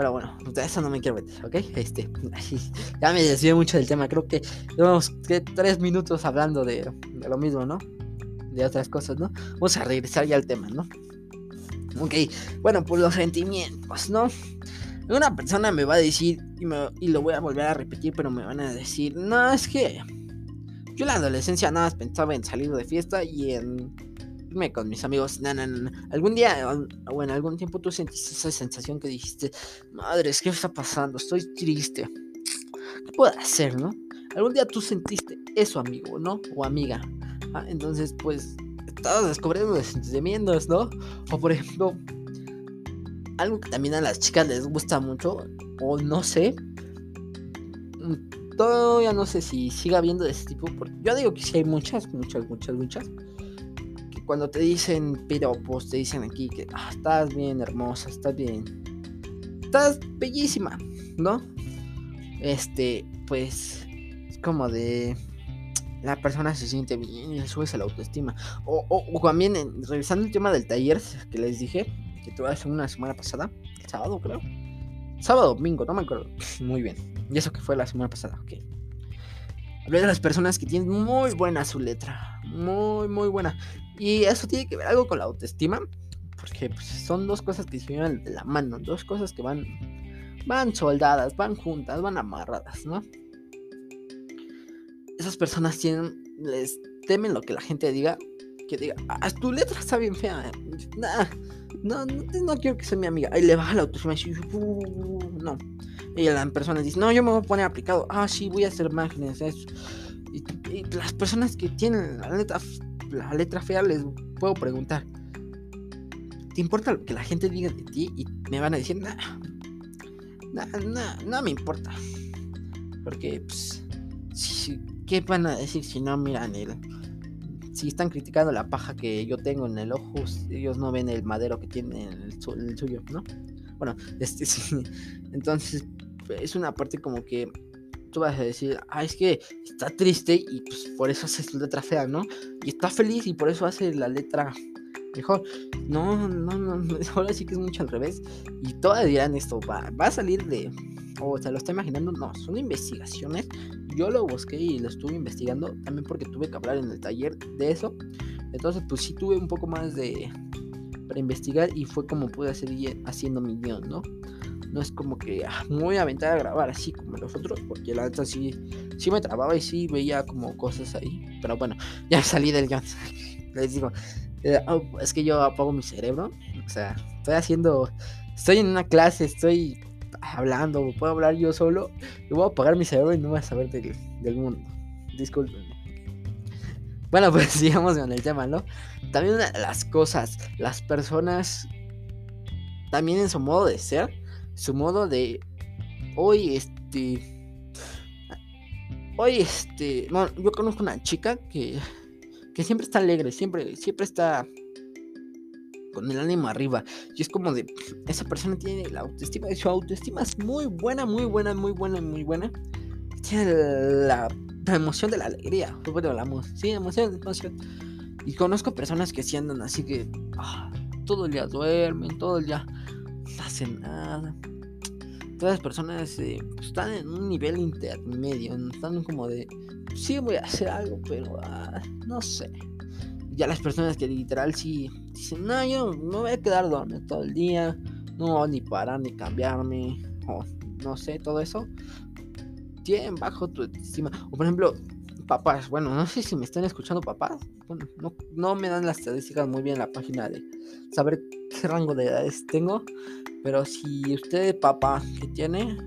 Pero 0.00 0.12
bueno, 0.12 0.34
de 0.54 0.64
eso 0.64 0.80
no 0.80 0.88
me 0.88 0.98
quiero 0.98 1.16
meter, 1.16 1.44
¿ok? 1.44 1.56
Este, 1.76 2.08
ya 3.02 3.12
me 3.12 3.22
desvié 3.22 3.52
mucho 3.52 3.76
del 3.76 3.86
tema. 3.86 4.08
Creo 4.08 4.26
que 4.26 4.40
llevamos 4.74 5.12
tres 5.54 5.78
minutos 5.78 6.24
hablando 6.24 6.64
de, 6.64 6.90
lo 7.28 7.36
mismo, 7.36 7.66
¿no? 7.66 7.76
De 8.50 8.64
otras 8.64 8.88
cosas, 8.88 9.18
¿no? 9.18 9.30
Vamos 9.56 9.76
a 9.76 9.84
regresar 9.84 10.24
ya 10.24 10.36
al 10.36 10.46
tema, 10.46 10.70
¿no? 10.70 10.88
Ok, 12.00 12.14
bueno, 12.62 12.82
pues 12.82 13.02
los 13.02 13.12
sentimientos, 13.12 14.08
¿no? 14.08 14.28
Una 15.10 15.36
persona 15.36 15.70
me 15.70 15.84
va 15.84 15.96
a 15.96 15.98
decir, 15.98 16.38
y, 16.58 16.64
y 17.04 17.08
lo 17.08 17.20
voy 17.20 17.34
a 17.34 17.40
volver 17.40 17.66
a 17.66 17.74
repetir, 17.74 18.14
pero 18.16 18.30
me 18.30 18.42
van 18.42 18.60
a 18.60 18.72
decir, 18.72 19.14
no, 19.18 19.52
es 19.52 19.68
que 19.68 19.98
yo 20.94 21.04
en 21.04 21.08
la 21.08 21.16
adolescencia 21.16 21.70
nada 21.70 21.88
más 21.88 21.94
pensaba 21.94 22.34
en 22.34 22.42
salir 22.42 22.70
de 22.70 22.86
fiesta 22.86 23.22
y 23.22 23.52
en 23.52 23.94
con 24.72 24.88
mis 24.88 25.04
amigos. 25.04 25.40
No, 25.40 25.54
no, 25.54 25.66
no. 25.66 25.90
Algún 26.10 26.34
día 26.34 26.68
o 27.10 27.22
en 27.22 27.30
algún 27.30 27.56
tiempo 27.56 27.78
tú 27.78 27.90
sentiste 27.90 28.32
esa 28.32 28.50
sensación 28.50 28.98
que 29.00 29.08
dijiste, 29.08 29.50
madre, 29.92 30.30
¿qué 30.42 30.48
está 30.48 30.72
pasando? 30.72 31.16
Estoy 31.16 31.52
triste. 31.54 32.08
¿Qué 33.06 33.12
puedo 33.16 33.32
hacer, 33.38 33.80
no? 33.80 33.90
Algún 34.36 34.54
día 34.54 34.66
tú 34.66 34.80
sentiste 34.80 35.38
eso, 35.56 35.80
amigo, 35.80 36.18
¿no? 36.18 36.40
O 36.54 36.64
amiga. 36.64 37.00
Ah, 37.54 37.64
entonces, 37.68 38.14
pues, 38.22 38.56
estabas 38.86 39.28
descubriendo 39.28 39.82
sentimientos, 39.82 40.68
¿no? 40.68 40.90
O 41.32 41.38
por 41.38 41.52
ejemplo, 41.52 41.96
algo 43.38 43.60
que 43.60 43.70
también 43.70 43.94
a 43.94 44.00
las 44.00 44.20
chicas 44.20 44.46
les 44.48 44.66
gusta 44.66 45.00
mucho, 45.00 45.38
o 45.82 45.98
no 45.98 46.22
sé. 46.22 46.54
Mm, 47.98 48.56
todavía 48.56 49.12
no 49.12 49.26
sé 49.26 49.40
si 49.40 49.70
siga 49.70 49.98
habiendo 49.98 50.24
de 50.24 50.30
ese 50.30 50.46
tipo, 50.46 50.66
porque 50.78 50.94
yo 51.02 51.16
digo 51.16 51.34
que 51.34 51.42
sí 51.42 51.58
hay 51.58 51.64
muchas, 51.64 52.12
muchas, 52.12 52.48
muchas, 52.48 52.76
muchas 52.76 53.10
cuando 54.30 54.48
te 54.48 54.60
dicen 54.60 55.26
piropos, 55.26 55.90
te 55.90 55.96
dicen 55.96 56.22
aquí 56.22 56.48
que 56.48 56.64
ah, 56.72 56.90
estás 56.92 57.34
bien 57.34 57.60
hermosa, 57.60 58.08
estás 58.08 58.36
bien, 58.36 58.62
estás 59.60 59.98
bellísima, 60.18 60.78
¿no? 61.16 61.42
Este, 62.40 63.04
pues 63.26 63.88
es 64.28 64.38
como 64.38 64.68
de 64.68 65.16
la 66.04 66.14
persona 66.22 66.54
se 66.54 66.68
siente 66.68 66.96
bien 66.96 67.32
y 67.32 67.40
le 67.40 67.48
subes 67.48 67.74
a 67.74 67.78
la 67.78 67.82
autoestima. 67.82 68.36
O, 68.66 69.20
también 69.20 69.82
revisando 69.82 70.24
el 70.24 70.30
tema 70.30 70.52
del 70.52 70.64
taller 70.64 71.02
que 71.28 71.38
les 71.38 71.58
dije, 71.58 71.92
que 72.24 72.30
tuve 72.30 72.50
hace 72.50 72.68
una 72.68 72.86
semana 72.86 73.14
pasada, 73.14 73.50
el 73.82 73.88
sábado 73.88 74.20
creo. 74.20 74.40
Sábado, 75.18 75.56
domingo, 75.56 75.84
no 75.86 75.94
me 75.94 76.02
acuerdo. 76.02 76.30
Muy 76.60 76.82
bien. 76.82 76.94
Y 77.28 77.36
eso 77.36 77.50
que 77.50 77.60
fue 77.62 77.74
la 77.74 77.84
semana 77.84 78.08
pasada, 78.08 78.38
ok. 78.42 78.62
Hablé 79.86 80.00
de 80.02 80.06
las 80.06 80.20
personas 80.20 80.56
que 80.56 80.66
tienen 80.66 80.88
muy 80.88 81.34
buena 81.34 81.64
su 81.64 81.80
letra. 81.80 82.29
Muy, 82.46 83.08
muy 83.08 83.28
buena. 83.28 83.56
Y 83.98 84.24
eso 84.24 84.46
tiene 84.46 84.66
que 84.66 84.76
ver 84.76 84.86
algo 84.86 85.06
con 85.06 85.18
la 85.18 85.24
autoestima, 85.24 85.80
porque 86.36 86.70
pues, 86.70 86.86
son 86.86 87.26
dos 87.26 87.42
cosas 87.42 87.66
que 87.66 87.78
se 87.78 87.86
llevan 87.86 88.24
de 88.24 88.30
la 88.30 88.44
mano, 88.44 88.78
dos 88.78 89.04
cosas 89.04 89.32
que 89.32 89.42
van, 89.42 89.64
van 90.46 90.74
soldadas, 90.74 91.36
van 91.36 91.54
juntas, 91.54 92.00
van 92.00 92.16
amarradas, 92.16 92.86
¿no? 92.86 93.02
Esas 95.18 95.36
personas 95.36 95.78
tienen, 95.78 96.24
les 96.38 96.78
temen 97.06 97.34
lo 97.34 97.42
que 97.42 97.52
la 97.52 97.60
gente 97.60 97.92
diga, 97.92 98.16
que 98.68 98.76
diga, 98.78 98.94
ah, 99.08 99.30
tu 99.30 99.52
letra 99.52 99.78
está 99.78 99.98
bien 99.98 100.14
fea, 100.14 100.50
no, 101.82 102.06
no, 102.06 102.56
quiero 102.56 102.76
que 102.76 102.84
sea 102.84 102.98
mi 102.98 103.06
amiga. 103.06 103.30
Ahí 103.32 103.42
le 103.42 103.56
baja 103.56 103.74
la 103.74 103.82
autoestima 103.82 104.14
uh, 104.52 105.38
no. 105.42 105.58
Y 106.16 106.24
la 106.24 106.46
persona 106.46 106.82
dice, 106.82 106.98
no, 106.98 107.10
yo 107.12 107.22
me 107.22 107.30
voy 107.30 107.40
a 107.40 107.42
poner 107.42 107.64
aplicado, 107.64 108.06
ah, 108.10 108.28
sí, 108.28 108.48
voy 108.48 108.64
a 108.64 108.68
hacer 108.68 108.86
imágenes, 108.90 109.40
Y, 110.32 110.44
las 110.94 111.12
personas 111.12 111.56
que 111.56 111.68
tienen 111.70 112.18
la 112.18 112.36
letra 112.36 112.60
la 113.10 113.34
letra 113.34 113.60
fea, 113.60 113.82
les 113.82 114.04
puedo 114.38 114.54
preguntar, 114.54 115.04
¿te 116.54 116.60
importa 116.60 116.92
lo 116.92 117.04
que 117.04 117.14
la 117.14 117.24
gente 117.24 117.48
diga 117.48 117.70
de 117.70 117.82
ti? 117.82 118.10
Y 118.16 118.24
me 118.50 118.60
van 118.60 118.74
a 118.74 118.76
decir, 118.78 118.96
no, 118.96 119.08
no 121.26 121.42
me 121.42 121.50
importa. 121.50 121.90
Porque, 123.04 123.40
pues, 123.40 123.82
¿qué 125.06 125.20
van 125.22 125.46
a 125.46 125.56
decir 125.56 125.84
si 125.84 126.00
no 126.00 126.16
miran 126.16 126.54
el... 126.54 126.76
Si 127.72 127.88
están 127.88 128.10
criticando 128.10 128.52
la 128.52 128.68
paja 128.68 128.94
que 128.94 129.24
yo 129.26 129.38
tengo 129.38 129.66
en 129.66 129.78
el 129.78 129.92
ojo, 129.92 130.14
ellos 130.50 130.76
no 130.76 130.92
ven 130.92 131.08
el 131.08 131.22
madero 131.22 131.58
que 131.58 131.66
tiene 131.66 132.04
el, 132.08 132.34
el 132.34 132.78
suyo, 132.78 133.02
¿no? 133.10 133.24
Bueno, 133.78 133.96
este 134.20 134.44
sí. 134.44 134.82
Entonces, 135.32 135.86
es 136.28 136.54
una 136.54 136.72
parte 136.72 136.98
como 136.98 137.24
que 137.24 137.50
tú 138.10 138.20
vas 138.20 138.38
a 138.38 138.42
decir, 138.42 138.78
ah, 138.88 139.04
es 139.04 139.16
que 139.16 139.40
está 139.64 139.90
triste 139.90 140.34
y 140.34 140.60
pues 140.62 140.92
por 140.96 141.10
eso 141.10 141.26
hace 141.26 141.42
su 141.42 141.58
letra 141.58 141.82
fea, 141.82 142.06
¿no? 142.06 142.22
Y 142.64 142.70
está 142.70 142.90
feliz 142.90 143.26
y 143.26 143.34
por 143.34 143.48
eso 143.48 143.66
hace 143.66 143.94
la 143.94 144.08
letra 144.08 144.52
mejor. 145.16 145.42
No, 145.86 146.28
no, 146.28 146.58
no, 146.58 146.98
ahora 147.14 147.32
sí 147.32 147.44
que 147.44 147.54
es 147.54 147.60
mucho 147.60 147.82
al 147.82 147.88
revés. 147.88 148.22
Y 148.62 148.74
todas 148.74 149.06
dirán 149.06 149.34
esto, 149.34 149.60
va, 149.60 149.90
va 149.98 150.06
a 150.06 150.10
salir 150.10 150.44
de... 150.46 150.70
O 151.22 151.36
se 151.36 151.50
lo 151.50 151.58
está 151.58 151.72
imaginando, 151.72 152.12
no, 152.12 152.34
son 152.34 152.56
investigaciones. 152.56 153.46
Yo 153.96 154.10
lo 154.10 154.26
busqué 154.26 154.56
y 154.56 154.78
lo 154.78 154.88
estuve 154.88 155.14
investigando 155.14 155.74
también 155.84 156.04
porque 156.04 156.24
tuve 156.24 156.48
que 156.48 156.56
hablar 156.56 156.78
en 156.78 156.90
el 156.90 157.00
taller 157.00 157.36
de 157.58 157.70
eso. 157.70 157.94
Entonces, 158.52 158.82
pues 158.88 159.02
sí 159.02 159.14
tuve 159.14 159.36
un 159.36 159.46
poco 159.46 159.66
más 159.66 159.94
de... 159.94 160.32
para 161.10 161.18
investigar 161.18 161.68
y 161.76 161.86
fue 161.86 162.06
como 162.06 162.28
pude 162.28 162.54
seguir 162.54 163.02
haciendo 163.04 163.40
mi 163.40 163.56
guion, 163.56 163.88
¿no? 163.88 164.00
no 164.72 164.80
es 164.80 164.92
como 164.92 165.18
que 165.18 165.44
ah, 165.44 165.64
me 165.68 165.98
a 165.98 166.36
grabar 166.36 166.70
así 166.70 166.92
como 166.92 167.16
los 167.16 167.34
otros, 167.34 167.60
porque 167.66 167.92
la 167.94 168.04
neta 168.04 168.24
sí, 168.24 168.54
sí 168.96 169.10
me 169.10 169.20
trababa 169.20 169.56
y 169.56 169.60
sí 169.60 169.88
veía 169.88 170.24
como 170.24 170.56
cosas 170.56 170.94
ahí. 170.94 171.26
Pero 171.42 171.56
bueno, 171.56 171.74
ya 172.10 172.22
salí 172.22 172.52
del 172.52 172.68
guion. 172.68 172.82
Les 173.54 173.74
digo, 173.74 173.90
eh, 174.44 174.60
oh, 174.68 174.82
es 175.00 175.12
que 175.12 175.24
yo 175.24 175.42
apago 175.42 175.72
mi 175.72 175.82
cerebro. 175.82 176.30
O 176.64 176.68
sea, 176.68 176.94
estoy 177.18 177.34
haciendo, 177.34 177.90
estoy 178.36 178.58
en 178.58 178.68
una 178.68 178.84
clase, 178.84 179.24
estoy 179.24 179.80
hablando, 180.20 180.86
puedo 180.98 181.12
hablar 181.12 181.34
yo 181.34 181.52
solo. 181.52 181.90
Y 182.30 182.34
voy 182.34 182.44
a 182.44 182.46
apagar 182.46 182.76
mi 182.76 182.84
cerebro 182.84 183.12
y 183.12 183.18
no 183.18 183.30
voy 183.30 183.40
a 183.40 183.42
saber 183.42 183.70
del, 183.70 183.92
del 184.22 184.36
mundo. 184.36 184.60
Disculpen. 185.18 185.69
Bueno, 187.10 187.32
pues 187.32 187.48
sigamos 187.48 187.98
con 187.98 188.12
el 188.12 188.22
tema, 188.22 188.46
¿no? 188.46 188.64
También 189.12 189.38
las 189.38 189.84
cosas, 189.84 190.38
las 190.58 190.82
personas, 190.82 191.68
también 192.90 193.18
en 193.18 193.28
su 193.28 193.40
modo 193.40 193.66
de 193.66 193.78
ser, 193.78 194.10
su 194.54 194.74
modo 194.74 195.08
de 195.08 195.40
hoy 196.16 196.56
este 196.56 197.36
hoy 199.16 199.38
este 199.38 200.08
no, 200.10 200.34
yo 200.34 200.50
conozco 200.50 200.82
una 200.82 201.02
chica 201.02 201.36
que 201.36 201.78
que 202.54 202.64
siempre 202.64 202.84
está 202.84 202.98
alegre 202.98 203.30
siempre 203.30 203.76
siempre 203.76 204.04
está 204.04 204.46
con 205.92 206.10
el 206.10 206.18
ánimo 206.18 206.48
arriba 206.48 206.84
y 207.14 207.22
es 207.22 207.28
como 207.28 207.52
de 207.52 207.66
esa 208.08 208.24
persona 208.24 208.56
tiene 208.56 208.88
la 208.90 209.00
autoestima 209.00 209.54
su 209.54 209.68
autoestima 209.68 210.22
es 210.22 210.38
muy 210.38 210.66
buena 210.66 211.06
muy 211.06 211.26
buena 211.26 211.54
muy 211.54 211.72
buena 211.72 212.00
muy 212.00 212.24
buena 212.24 212.50
tiene 213.28 213.52
la, 214.06 214.28
emoción 214.66 215.10
de 215.10 215.18
la 215.18 215.26
alegría 215.26 215.76
bueno, 215.92 216.12
la 216.12 216.24
sí 216.54 216.70
emoción 216.70 217.14
emoción 217.14 217.56
y 218.26 218.34
conozco 218.34 218.74
personas 218.74 219.12
que 219.12 219.22
sí 219.22 219.36
andan 219.36 219.62
así 219.62 219.84
que 219.84 220.10
ah, 220.38 220.70
todo 221.04 221.26
el 221.26 221.32
día 221.32 221.46
duermen 221.46 222.18
todo 222.18 222.38
el 222.38 222.46
día 222.46 222.66
no 223.36 223.42
hacen 223.44 223.80
nada. 223.80 224.34
Todas 225.38 225.54
las 225.54 225.60
personas 225.60 226.18
eh, 226.18 226.38
pues, 226.54 226.68
están 226.68 226.92
en 226.92 227.08
un 227.08 227.28
nivel 227.28 227.58
intermedio, 227.58 228.56
están 228.70 229.02
como 229.04 229.26
de, 229.26 229.46
sí 229.94 230.18
voy 230.18 230.36
a 230.36 230.40
hacer 230.40 230.68
algo, 230.68 231.00
pero 231.08 231.38
ah, 231.42 231.80
no 232.06 232.20
sé. 232.20 232.52
Ya 233.32 233.46
las 233.46 233.60
personas 233.60 233.96
que 233.96 234.06
literal 234.06 234.54
sí 234.54 234.90
dicen, 235.12 235.46
no, 235.46 235.64
yo 235.64 235.92
me 235.92 236.16
voy 236.16 236.30
a 236.32 236.40
quedar 236.40 236.68
dormido 236.68 237.00
todo 237.06 237.22
el 237.22 237.32
día, 237.32 237.76
no 238.18 238.46
ni 238.46 238.60
parar 238.60 239.00
ni 239.00 239.16
cambiarme, 239.16 240.02
no 240.84 240.96
sé, 240.96 241.18
todo 241.18 241.40
eso, 241.40 241.66
tienen 242.90 243.14
bajo 243.14 243.46
tu 243.48 243.62
estima. 243.62 244.10
O 244.30 244.36
por 244.36 244.44
ejemplo, 244.44 244.74
papás, 245.28 245.70
bueno, 245.70 245.94
no 245.94 246.06
sé 246.06 246.22
si 246.24 246.34
me 246.34 246.44
están 246.44 246.64
escuchando 246.64 247.00
papás, 247.00 247.36
bueno, 247.68 247.86
no, 248.34 248.54
me 248.56 248.68
dan 248.68 248.84
las 248.84 248.98
estadísticas 248.98 249.46
muy 249.46 249.62
bien 249.62 249.78
la 249.78 249.86
página 249.92 250.28
de 250.28 250.42
saber 250.92 251.22
qué 251.50 251.68
rango 251.68 251.94
de 251.94 252.06
edades 252.06 252.44
tengo, 252.48 252.82
pero 253.44 253.64
si 253.64 254.12
usted 254.12 254.58
papá 254.58 255.00
que 255.20 255.28
tiene, 255.28 255.78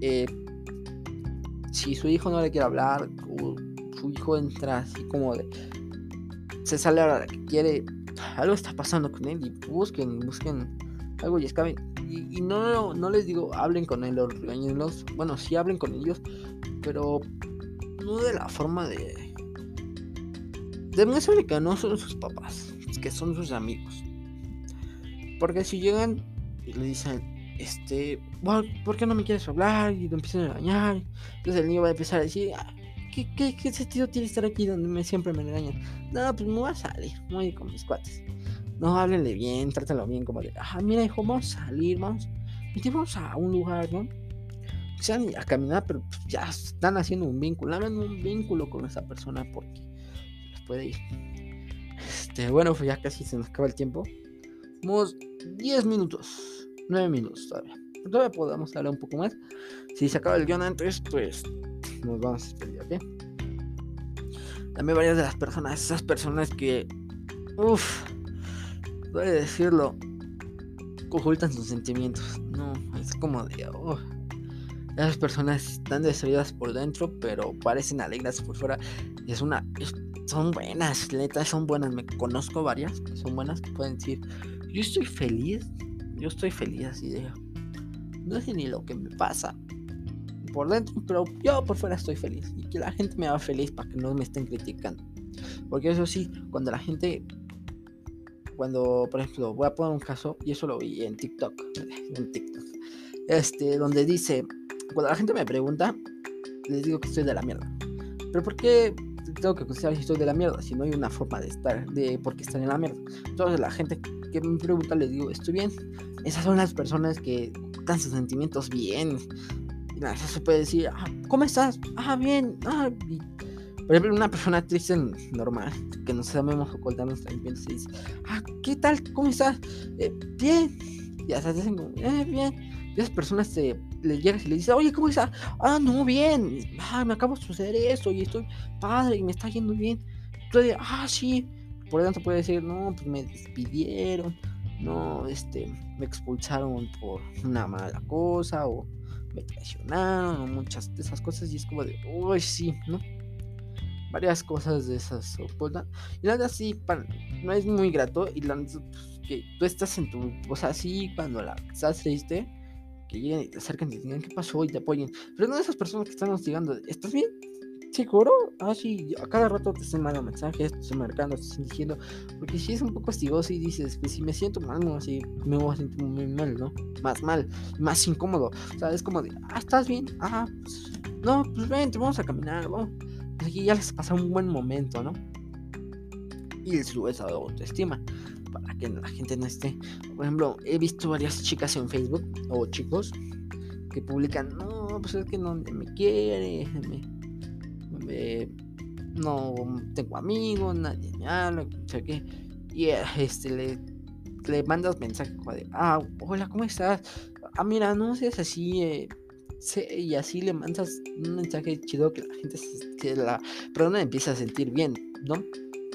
eh, 0.00 0.26
si 1.70 1.94
su 1.94 2.08
hijo 2.08 2.30
no 2.30 2.40
le 2.40 2.50
quiere 2.50 2.64
hablar, 2.64 3.08
o 3.38 3.54
su 4.00 4.10
hijo 4.10 4.36
entra 4.36 4.78
así 4.78 5.04
como 5.04 5.36
de, 5.36 5.48
se 6.64 6.78
sale 6.78 7.00
a 7.00 7.20
la 7.20 7.26
que 7.26 7.44
quiere, 7.44 7.84
algo 8.36 8.54
está 8.54 8.72
pasando 8.72 9.12
con 9.12 9.24
él 9.28 9.38
y 9.40 9.68
busquen, 9.68 10.18
busquen 10.18 10.76
algo 11.22 11.38
y 11.38 11.44
escaben. 11.44 11.91
Y, 12.12 12.42
no, 12.42 12.92
no 12.92 13.08
les 13.08 13.24
digo 13.24 13.54
hablen 13.54 13.86
con 13.86 14.04
él 14.04 14.18
o 14.18 14.28
regañenlos, 14.28 15.06
bueno, 15.16 15.38
sí 15.38 15.56
hablen 15.56 15.78
con 15.78 15.94
ellos, 15.94 16.20
pero 16.82 17.20
no 18.04 18.18
de 18.18 18.34
la 18.34 18.48
forma 18.50 18.86
de. 18.86 19.32
Demuestre 20.90 21.46
que 21.46 21.58
no 21.58 21.74
son 21.74 21.96
sus 21.96 22.14
papás, 22.16 22.74
que 23.00 23.10
son 23.10 23.34
sus 23.34 23.50
amigos. 23.50 24.04
Porque 25.40 25.64
si 25.64 25.80
llegan 25.80 26.22
y 26.66 26.74
le 26.74 26.84
dicen, 26.84 27.56
este, 27.58 28.20
¿por 28.84 28.96
qué 28.96 29.06
no 29.06 29.14
me 29.14 29.24
quieres 29.24 29.48
hablar? 29.48 29.94
Y 29.94 30.06
lo 30.08 30.16
empiezan 30.16 30.42
a 30.42 30.46
engañar. 30.48 31.02
Entonces 31.38 31.62
el 31.62 31.68
niño 31.68 31.80
va 31.80 31.88
a 31.88 31.92
empezar 31.92 32.20
a 32.20 32.24
decir, 32.24 32.52
ah, 32.54 32.74
¿qué, 33.14 33.34
qué, 33.34 33.56
qué 33.56 33.72
sentido 33.72 34.06
tiene 34.06 34.26
estar 34.26 34.44
aquí 34.44 34.66
donde 34.66 34.86
me, 34.86 35.02
siempre 35.02 35.32
me 35.32 35.42
engañan? 35.42 35.80
No, 36.12 36.36
pues 36.36 36.46
me 36.46 36.56
voy 36.56 36.70
a 36.70 36.74
salir, 36.74 37.12
voy 37.30 37.46
a 37.46 37.48
ir 37.48 37.54
con 37.54 37.72
mis 37.72 37.84
cuates. 37.84 38.22
No, 38.82 38.98
háblenle 38.98 39.32
bien, 39.32 39.72
trátalo 39.72 40.06
bien, 40.06 40.26
como 40.26 40.42
de, 40.42 40.52
ah, 40.58 40.78
mira, 40.82 41.02
hijo, 41.02 41.22
vamos 41.22 41.56
a 41.56 41.66
salir, 41.66 41.98
vamos. 41.98 42.28
Vamos 42.84 43.16
a 43.16 43.36
un 43.36 43.52
lugar, 43.52 43.92
¿no? 43.92 44.08
sean 45.02 45.26
a 45.36 45.44
caminar, 45.44 45.84
pero 45.86 46.02
ya 46.28 46.48
están 46.48 46.96
haciendo 46.96 47.26
un 47.26 47.40
vínculo, 47.40 47.74
hagan 47.74 47.98
un 47.98 48.22
vínculo 48.22 48.70
con 48.70 48.86
esa 48.86 49.06
persona 49.06 49.44
porque 49.52 49.82
les 50.50 50.60
puede 50.60 50.86
ir. 50.86 50.96
Este, 51.98 52.50
bueno, 52.50 52.72
pues 52.72 52.86
ya 52.86 53.00
casi 53.00 53.24
se 53.24 53.36
nos 53.36 53.48
acaba 53.48 53.66
el 53.66 53.74
tiempo. 53.74 54.04
Tenemos 54.80 55.16
10 55.56 55.86
minutos, 55.86 56.68
9 56.88 57.08
minutos 57.08 57.48
todavía. 57.48 57.74
Todavía 58.04 58.30
podemos 58.30 58.74
hablar 58.76 58.92
un 58.92 58.98
poco 58.98 59.16
más. 59.16 59.36
Si 59.96 60.08
se 60.08 60.18
acaba 60.18 60.36
el 60.36 60.46
guion 60.46 60.62
antes, 60.62 61.02
pues 61.10 61.42
nos 62.04 62.20
vamos 62.20 62.42
a 62.42 62.46
despedir, 62.46 62.80
¿ok? 62.80 64.74
También 64.74 64.96
varias 64.96 65.16
de 65.16 65.22
las 65.24 65.36
personas, 65.36 65.82
esas 65.82 66.02
personas 66.02 66.50
que, 66.50 66.86
uff, 67.58 68.02
a 69.20 69.24
decirlo, 69.24 69.96
ocultan 71.10 71.52
sus 71.52 71.66
sentimientos. 71.66 72.40
No, 72.56 72.72
es 72.98 73.14
como 73.14 73.44
de, 73.44 73.66
oh, 73.68 73.98
esas 74.96 75.16
personas 75.16 75.72
están 75.72 76.02
destruidas 76.02 76.52
por 76.52 76.72
dentro, 76.72 77.18
pero 77.18 77.54
parecen 77.60 78.00
alegres 78.00 78.42
por 78.42 78.56
fuera. 78.56 78.78
Es 79.26 79.40
una. 79.40 79.66
son 80.26 80.50
buenas, 80.50 81.12
letras 81.12 81.48
son 81.48 81.66
buenas. 81.66 81.92
Me 81.94 82.04
conozco 82.04 82.62
varias 82.62 83.00
que 83.00 83.16
son 83.16 83.34
buenas 83.34 83.60
que 83.60 83.70
pueden 83.72 83.96
decir: 83.96 84.20
Yo 84.70 84.80
estoy 84.80 85.06
feliz. 85.06 85.66
Yo 86.16 86.28
estoy 86.28 86.50
feliz 86.50 86.84
así 86.86 87.08
de. 87.08 87.26
No 88.24 88.40
sé 88.40 88.52
ni 88.52 88.66
lo 88.66 88.84
que 88.84 88.94
me 88.94 89.10
pasa 89.16 89.56
por 90.52 90.68
dentro, 90.68 90.94
pero 91.06 91.24
yo 91.42 91.64
por 91.64 91.76
fuera 91.76 91.96
estoy 91.96 92.16
feliz. 92.16 92.52
Y 92.56 92.68
que 92.68 92.78
la 92.78 92.92
gente 92.92 93.16
me 93.16 93.26
haga 93.26 93.38
feliz 93.38 93.70
para 93.70 93.88
que 93.88 93.96
no 93.96 94.14
me 94.14 94.24
estén 94.24 94.44
criticando. 94.44 95.02
Porque 95.70 95.90
eso 95.90 96.04
sí, 96.04 96.30
cuando 96.50 96.70
la 96.70 96.78
gente. 96.78 97.24
Cuando, 98.56 99.08
por 99.10 99.20
ejemplo, 99.20 99.54
voy 99.54 99.66
a 99.66 99.74
poner 99.74 99.92
un 99.92 100.00
caso, 100.00 100.36
y 100.44 100.52
eso 100.52 100.66
lo 100.66 100.78
vi 100.78 101.02
en 101.02 101.16
TikTok. 101.16 101.54
En 102.14 102.30
TikTok. 102.30 102.62
Este, 103.28 103.78
donde 103.78 104.04
dice 104.04 104.44
cuando 104.92 105.10
la 105.10 105.16
gente 105.16 105.34
me 105.34 105.44
pregunta, 105.44 105.94
les 106.68 106.82
digo 106.82 107.00
que 107.00 107.08
estoy 107.08 107.24
de 107.24 107.34
la 107.34 107.42
mierda. 107.42 107.70
Pero 108.30 108.42
¿por 108.42 108.56
qué 108.56 108.94
tengo 109.40 109.54
que 109.54 109.64
considerar 109.64 109.94
si 109.94 110.02
estoy 110.02 110.16
de 110.16 110.26
la 110.26 110.34
mierda? 110.34 110.60
Si 110.62 110.74
no 110.74 110.84
hay 110.84 110.90
una 110.90 111.10
forma 111.10 111.40
de 111.40 111.48
estar, 111.48 111.86
de 111.90 112.18
por 112.18 112.36
qué 112.36 112.42
estar 112.42 112.60
en 112.60 112.68
la 112.68 112.78
mierda. 112.78 113.00
Entonces 113.26 113.60
la 113.60 113.70
gente 113.70 114.00
que 114.32 114.40
me 114.40 114.58
pregunta 114.58 114.94
les 114.94 115.10
digo, 115.10 115.30
estoy 115.30 115.54
bien. 115.54 115.70
Esas 116.24 116.44
son 116.44 116.56
las 116.56 116.72
personas 116.74 117.18
que 117.18 117.52
dan 117.84 117.98
sus 117.98 118.12
sentimientos 118.12 118.68
bien. 118.68 119.18
Y 119.96 120.00
nada, 120.00 120.16
se 120.16 120.40
puede 120.40 120.60
decir, 120.60 120.88
ah, 120.88 121.04
¿cómo 121.28 121.44
estás? 121.44 121.78
Ah, 121.96 122.16
bien. 122.16 122.58
Ah, 122.66 122.90
por 123.86 123.96
ejemplo, 123.96 124.14
una 124.14 124.30
persona 124.30 124.66
triste 124.66 124.96
normal, 125.32 125.72
que 126.06 126.14
no 126.14 126.22
sabemos 126.22 126.72
ocultar 126.74 127.06
nuestros 127.06 127.32
sentimientos, 127.32 127.64
y 127.68 127.74
dice, 127.74 127.88
ah, 128.28 128.42
¿qué 128.62 128.76
tal? 128.76 129.02
¿Cómo 129.12 129.28
estás? 129.28 129.58
Eh, 129.98 130.12
bien. 130.36 130.78
Y 131.28 131.32
hasta 131.32 131.52
dicen 131.52 131.76
eh, 131.96 132.24
bien. 132.24 132.72
Y 132.94 133.00
esas 133.00 133.10
personas 133.10 133.48
se 133.48 133.78
le 134.02 134.20
llegas 134.20 134.44
y 134.44 134.48
le 134.48 134.56
dices, 134.56 134.74
oye, 134.74 134.92
¿cómo 134.92 135.08
estás? 135.08 135.30
Ah, 135.60 135.78
no, 135.80 136.04
bien. 136.04 136.58
Ah, 136.78 137.04
me 137.04 137.14
acabo 137.14 137.34
de 137.34 137.42
suceder 137.42 137.74
esto 137.74 138.10
y 138.10 138.22
estoy 138.22 138.46
padre 138.80 139.16
y 139.16 139.22
me 139.22 139.32
está 139.32 139.48
yendo 139.48 139.72
bien. 139.72 139.98
Entonces, 140.46 140.76
ah, 140.78 141.06
sí. 141.08 141.48
Por 141.90 142.00
lo 142.00 142.06
tanto 142.06 142.22
puede 142.22 142.38
decir, 142.38 142.62
no, 142.62 142.92
pues 142.94 143.06
me 143.06 143.24
despidieron. 143.24 144.36
No, 144.80 145.26
este, 145.26 145.72
me 145.98 146.06
expulsaron 146.06 146.88
por 147.00 147.20
una 147.44 147.66
mala 147.66 148.00
cosa 148.08 148.66
o 148.66 148.86
me 149.34 149.42
traicionaron 149.42 150.42
o 150.42 150.46
muchas 150.46 150.94
de 150.94 151.02
esas 151.02 151.20
cosas. 151.20 151.52
Y 151.52 151.56
es 151.56 151.66
como 151.66 151.84
de, 151.84 151.96
uy, 152.14 152.40
sí, 152.40 152.74
¿no? 152.88 152.98
Varias 154.12 154.44
cosas 154.44 154.86
de 154.86 154.96
esas 154.96 155.36
ocultan. 155.40 155.88
Y 156.22 156.26
nada 156.26 156.46
así, 156.46 156.78
no 157.42 157.52
es 157.52 157.66
muy 157.66 157.90
grato. 157.90 158.28
Y 158.34 158.42
la 158.42 158.54
pues, 158.54 158.78
que 159.26 159.42
tú 159.58 159.64
estás 159.64 159.96
en 159.98 160.10
tu. 160.10 160.32
O 160.48 160.56
sea, 160.56 160.72
sí, 160.72 161.10
cuando 161.16 161.42
la 161.42 161.56
estás 161.72 162.02
triste 162.02 162.46
que 163.08 163.20
lleguen 163.20 163.40
y 163.42 163.48
te 163.48 163.58
acerquen 163.58 163.92
y 163.92 163.96
te 163.96 164.02
digan 164.04 164.22
qué 164.22 164.34
pasó 164.34 164.64
y 164.64 164.68
te 164.68 164.78
apoyen. 164.78 165.10
Pero 165.36 165.48
no 165.48 165.58
esas 165.58 165.76
personas 165.76 166.06
que 166.06 166.12
están 166.12 166.30
hostigando, 166.30 166.76
¿estás 166.88 167.12
bien? 167.12 167.26
¿Seguro? 167.92 168.30
Ah, 168.58 168.72
a 168.72 169.26
cada 169.26 169.50
rato 169.50 169.74
te 169.74 169.82
están 169.82 170.02
mandando 170.02 170.30
mensajes, 170.30 170.72
te 170.72 170.78
están 170.78 170.98
marcando, 170.98 171.36
te 171.36 171.42
están 171.42 171.64
diciendo. 171.64 171.98
Porque 172.38 172.58
si 172.58 172.72
es 172.72 172.80
un 172.80 172.94
poco 172.94 173.10
hostigoso 173.10 173.52
y 173.52 173.58
dices, 173.58 173.98
pues 173.98 174.12
si 174.12 174.22
me 174.22 174.32
siento 174.32 174.60
mal, 174.60 174.80
no, 174.80 174.94
así 174.94 175.20
me 175.44 175.58
voy 175.58 175.74
a 175.74 175.76
sentir 175.76 176.02
muy 176.02 176.26
mal, 176.26 176.54
¿no? 176.54 176.72
Más 177.02 177.22
mal, 177.22 177.46
más 177.78 178.08
incómodo. 178.08 178.50
O 178.80 178.86
es 178.86 179.02
como 179.02 179.20
de, 179.20 179.30
ah, 179.50 179.58
¿estás 179.58 179.88
bien? 179.88 180.06
Ah, 180.20 180.46
pues, 180.62 180.92
no, 181.22 181.42
pues 181.54 181.68
vente, 181.68 181.98
vamos 181.98 182.18
a 182.18 182.24
caminar. 182.24 182.66
Pues 182.66 182.88
aquí 183.38 183.64
ya 183.64 183.74
les 183.74 183.92
pasa 183.92 184.14
un 184.14 184.30
buen 184.30 184.48
momento, 184.48 185.02
¿no? 185.02 185.12
Y 186.64 186.72
les 186.76 186.88
sube 186.88 187.10
esa 187.10 187.24
autoestima 187.24 188.00
para 188.52 188.74
que 188.76 188.88
la 188.88 189.08
gente 189.08 189.36
no 189.36 189.46
esté. 189.46 189.76
Por 190.16 190.24
ejemplo, 190.26 190.56
he 190.64 190.78
visto 190.78 191.10
varias 191.10 191.42
chicas 191.42 191.76
en 191.76 191.88
Facebook 191.88 192.24
o 192.50 192.66
chicos 192.66 193.12
que 193.92 194.00
publican, 194.02 194.48
no, 194.56 194.86
pues 195.00 195.14
es 195.14 195.24
que 195.26 195.38
no 195.38 195.54
me 195.54 195.84
quiere, 195.94 196.66
no 199.14 199.54
tengo 199.94 200.16
amigos, 200.16 200.74
nadie 200.74 201.10
me 201.18 201.28
habla, 201.28 201.66
qué. 201.88 202.24
Y 202.74 202.88
este 203.18 203.50
le, 203.50 203.78
le 204.48 204.62
mandas 204.64 204.98
mensaje 204.98 205.34
como 205.36 205.52
de, 205.52 205.68
ah, 205.72 206.00
hola, 206.20 206.48
¿cómo 206.48 206.64
estás? 206.64 207.02
Ah, 207.56 207.64
mira, 207.64 207.94
no 207.94 208.16
seas 208.16 208.38
así, 208.38 208.82
eh, 208.82 209.08
y 209.90 210.14
así 210.14 210.40
le 210.40 210.52
mandas 210.52 211.00
un 211.16 211.36
mensaje 211.36 211.80
chido 211.80 212.12
que 212.12 212.22
la 212.22 212.34
gente 212.34 212.56
se, 212.56 212.96
que 212.96 213.16
la 213.16 213.40
persona 213.72 214.00
empieza 214.00 214.32
a 214.32 214.36
sentir 214.36 214.70
bien, 214.70 214.94
¿no? 215.24 215.36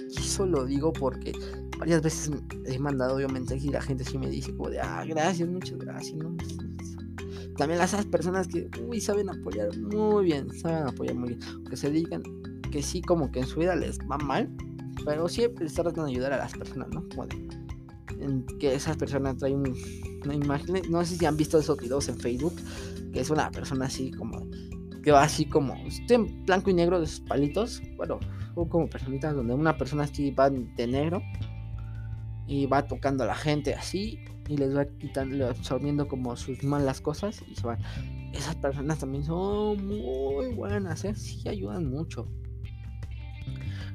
Y 0.10 0.20
eso 0.20 0.46
lo 0.46 0.66
digo 0.66 0.94
porque 0.94 1.34
varias 1.78 2.02
veces 2.02 2.32
he 2.66 2.80
mandado 2.80 3.20
yo 3.20 3.28
mensajes 3.28 3.66
y 3.66 3.70
la 3.70 3.82
gente 3.82 4.04
sí 4.04 4.18
me 4.18 4.30
dice 4.30 4.56
como 4.56 4.70
de, 4.70 4.80
ah, 4.80 5.04
gracias, 5.06 5.48
muchas 5.50 5.78
gracias. 5.78 6.18
También 7.58 7.80
las 7.80 8.06
personas 8.06 8.48
que, 8.48 8.70
uy, 8.88 9.02
saben 9.02 9.30
apoyar 9.30 9.76
muy 9.78 10.26
bien, 10.26 10.50
saben 10.54 10.88
apoyar 10.88 11.16
muy 11.16 11.30
bien, 11.30 11.64
que 11.70 11.76
se 11.76 11.90
digan 11.90 12.24
que 12.72 12.84
sí, 12.84 13.02
como 13.02 13.32
que 13.32 13.40
en 13.40 13.48
su 13.48 13.60
vida 13.60 13.76
les 13.76 13.98
va 14.00 14.18
mal, 14.18 14.50
pero 15.04 15.28
siempre 15.28 15.68
tratando 15.68 16.06
de 16.06 16.12
ayudar 16.12 16.34
a 16.34 16.38
las 16.38 16.54
personas, 16.54 16.90
¿no? 16.90 17.08
Como 17.10 17.28
en 18.20 18.46
que 18.60 18.74
esas 18.74 18.98
personas 18.98 19.38
traen 19.38 19.64
una 20.24 20.36
imagen, 20.36 20.82
no 20.90 21.04
sé 21.06 21.18
si 21.18 21.26
han 21.26 21.38
visto 21.38 21.60
esos 21.60 21.78
videos 21.78 22.08
en 22.10 22.18
Facebook, 22.18 22.56
que 23.14 23.20
es 23.20 23.30
una 23.30 23.50
persona 23.52 23.86
así 23.86 24.12
como, 24.12 24.48
que 25.04 25.12
va 25.12 25.24
así 25.24 25.46
como, 25.46 25.76
estoy 25.86 26.16
en 26.16 26.46
blanco 26.46 26.70
y 26.70 26.74
negro 26.74 27.00
de 27.00 27.08
sus 27.08 27.22
palitos, 27.22 27.82
bueno, 27.96 28.20
o 28.56 28.68
como 28.68 28.90
personitas 28.90 29.36
donde 29.36 29.54
una 29.54 29.78
persona 29.78 30.04
así 30.04 30.32
va 30.32 30.50
de 30.50 30.88
negro 30.88 31.22
y 32.48 32.66
va 32.66 32.88
tocando 32.88 33.24
a 33.24 33.28
la 33.28 33.36
gente 33.36 33.74
así 33.74 34.20
y 34.48 34.58
les 34.58 34.76
va 34.76 34.86
quitando, 34.86 35.48
absorbiendo 35.48 36.08
como 36.08 36.36
sus 36.36 36.64
malas 36.64 37.02
cosas 37.02 37.44
y 37.50 37.56
se 37.56 37.68
van. 37.68 37.80
Esas 38.34 38.56
personas 38.56 39.00
también 39.00 39.24
son 39.24 39.86
muy 39.86 40.54
buenas, 40.54 41.04
¿eh? 41.06 41.16
sí 41.16 41.48
ayudan 41.48 41.90
mucho. 41.90 42.28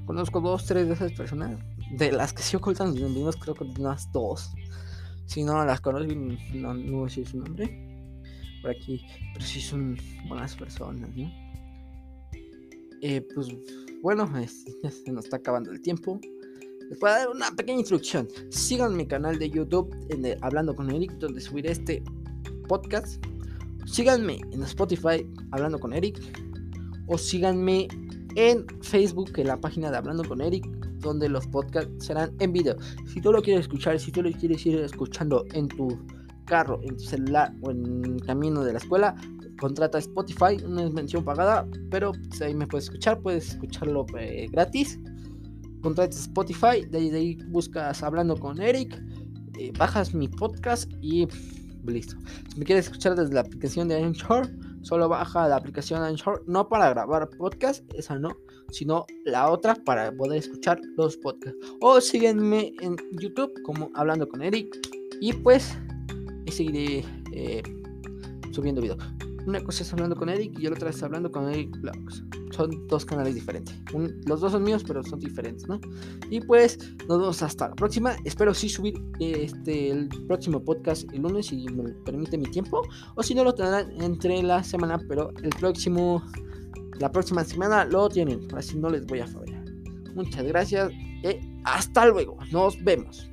Conozco 0.04 0.40
dos, 0.40 0.66
tres 0.66 0.88
de 0.88 0.94
esas 0.94 1.12
personas, 1.12 1.58
de 1.92 2.12
las 2.12 2.32
que 2.32 2.42
sí 2.42 2.56
ocultan 2.56 2.92
sus 2.92 3.02
nombres, 3.02 3.36
creo 3.36 3.54
que 3.54 3.64
unas 3.64 4.10
dos. 4.12 4.50
Si 5.26 5.44
no 5.44 5.64
las 5.64 5.80
conozco, 5.80 6.12
no, 6.54 6.74
no 6.74 6.98
voy 6.98 7.10
su 7.10 7.38
nombre 7.38 7.88
por 8.62 8.70
aquí, 8.70 9.04
pero 9.34 9.44
sí 9.44 9.60
son 9.60 9.98
buenas 10.28 10.54
personas, 10.54 11.10
¿no? 11.14 11.30
Eh, 13.02 13.26
pues 13.34 13.48
bueno, 14.02 14.30
ya 14.82 14.90
se 14.90 15.12
nos 15.12 15.24
está 15.24 15.36
acabando 15.36 15.72
el 15.72 15.82
tiempo. 15.82 16.20
Les 16.88 16.98
voy 17.00 17.10
a 17.10 17.18
dar 17.18 17.28
una 17.30 17.50
pequeña 17.50 17.80
instrucción. 17.80 18.28
Sigan 18.50 18.96
mi 18.96 19.06
canal 19.06 19.38
de 19.38 19.50
YouTube 19.50 19.92
en 20.10 20.36
Hablando 20.42 20.74
con 20.74 20.90
Eric, 20.90 21.12
donde 21.14 21.40
subiré 21.40 21.72
este 21.72 22.02
podcast. 22.68 23.24
Síganme 23.86 24.40
en 24.52 24.62
Spotify 24.62 25.26
Hablando 25.50 25.80
con 25.80 25.92
Eric. 25.92 26.20
O 27.08 27.18
síganme 27.18 27.88
en 28.36 28.66
Facebook, 28.82 29.32
en 29.36 29.48
la 29.48 29.60
página 29.60 29.90
de 29.90 29.96
Hablando 29.96 30.24
con 30.24 30.40
Eric, 30.40 30.64
donde 31.02 31.28
los 31.28 31.46
podcasts 31.46 32.06
serán 32.06 32.32
en 32.40 32.52
video. 32.52 32.76
Si 33.06 33.20
tú 33.20 33.32
lo 33.32 33.42
quieres 33.42 33.62
escuchar, 33.62 33.98
si 33.98 34.10
tú 34.10 34.22
lo 34.22 34.30
quieres 34.32 34.64
ir 34.64 34.78
escuchando 34.78 35.44
en 35.52 35.68
tu 35.68 35.98
carro, 36.46 36.80
en 36.82 36.96
tu 36.96 37.04
celular 37.04 37.52
o 37.62 37.70
en 37.70 38.18
camino 38.20 38.64
de 38.64 38.72
la 38.72 38.78
escuela, 38.78 39.14
contrata 39.60 39.98
Spotify, 39.98 40.56
no 40.68 40.80
es 40.98 41.14
pagada, 41.24 41.66
pero 41.90 42.12
pues, 42.12 42.42
ahí 42.42 42.54
me 42.54 42.66
puedes 42.66 42.84
escuchar, 42.84 43.20
puedes 43.20 43.50
escucharlo 43.50 44.06
eh, 44.18 44.48
gratis. 44.50 44.98
Contrata 45.82 46.16
Spotify, 46.16 46.84
de 46.90 46.98
ahí, 46.98 47.38
buscas 47.48 48.02
Hablando 48.02 48.36
con 48.36 48.60
Eric, 48.60 49.00
eh, 49.58 49.72
bajas 49.76 50.14
mi 50.14 50.28
podcast 50.28 50.90
y 51.00 51.26
listo. 51.86 52.16
Si 52.52 52.58
me 52.58 52.64
quieres 52.64 52.86
escuchar 52.86 53.16
desde 53.16 53.34
la 53.34 53.40
aplicación 53.40 53.88
de 53.88 54.02
Anchor, 54.02 54.48
solo 54.82 55.08
baja 55.08 55.48
la 55.48 55.56
aplicación 55.56 56.02
Anchor, 56.02 56.42
no 56.46 56.68
para 56.68 56.90
grabar 56.90 57.28
podcast, 57.30 57.84
esa 57.94 58.18
no, 58.18 58.36
sino 58.70 59.06
la 59.24 59.50
otra 59.50 59.74
para 59.74 60.12
poder 60.12 60.38
escuchar 60.38 60.80
los 60.96 61.16
podcasts. 61.16 61.58
O 61.80 62.00
sígueme 62.00 62.74
en 62.80 62.96
YouTube 63.12 63.52
como 63.62 63.90
Hablando 63.94 64.28
con 64.28 64.42
Eric 64.42 64.78
y 65.20 65.32
pues 65.32 65.76
seguiré 66.48 67.04
eh, 67.32 67.62
subiendo 68.50 68.82
videos. 68.82 69.02
Una 69.46 69.62
cosa 69.62 69.82
es 69.82 69.92
hablando 69.92 70.16
con 70.16 70.28
Eric 70.28 70.58
y 70.58 70.62
la 70.62 70.70
otra 70.70 70.90
es 70.90 71.02
hablando 71.02 71.30
con 71.30 71.48
Eric 71.48 71.76
Vlogs. 71.80 72.24
Son 72.52 72.86
dos 72.86 73.04
canales 73.04 73.34
diferentes. 73.34 73.74
los 74.26 74.40
dos 74.40 74.52
son 74.52 74.62
míos, 74.62 74.84
pero 74.86 75.02
son 75.02 75.18
diferentes, 75.18 75.66
¿no? 75.66 75.80
Y 76.30 76.40
pues 76.40 76.78
nos 77.08 77.18
vemos 77.18 77.42
hasta 77.42 77.68
la 77.68 77.74
próxima. 77.74 78.16
Espero 78.24 78.54
sí 78.54 78.68
subir 78.68 78.94
este 79.20 79.90
el 79.90 80.08
próximo 80.26 80.62
podcast 80.62 81.10
el 81.12 81.22
lunes 81.22 81.46
si 81.46 81.66
me 81.68 81.90
permite 82.04 82.38
mi 82.38 82.50
tiempo. 82.50 82.82
O 83.16 83.22
si 83.22 83.34
no 83.34 83.44
lo 83.44 83.54
tendrán 83.54 83.90
entre 84.02 84.42
la 84.42 84.62
semana, 84.62 85.00
pero 85.08 85.30
el 85.42 85.50
próximo 85.50 86.22
la 86.98 87.10
próxima 87.10 87.42
semana 87.44 87.84
lo 87.84 88.08
tienen. 88.08 88.46
Así 88.54 88.78
no 88.78 88.90
les 88.90 89.06
voy 89.06 89.20
a 89.20 89.26
fallar. 89.26 89.64
Muchas 90.14 90.44
gracias 90.44 90.92
y 90.92 91.38
hasta 91.64 92.06
luego. 92.06 92.36
Nos 92.50 92.82
vemos. 92.84 93.31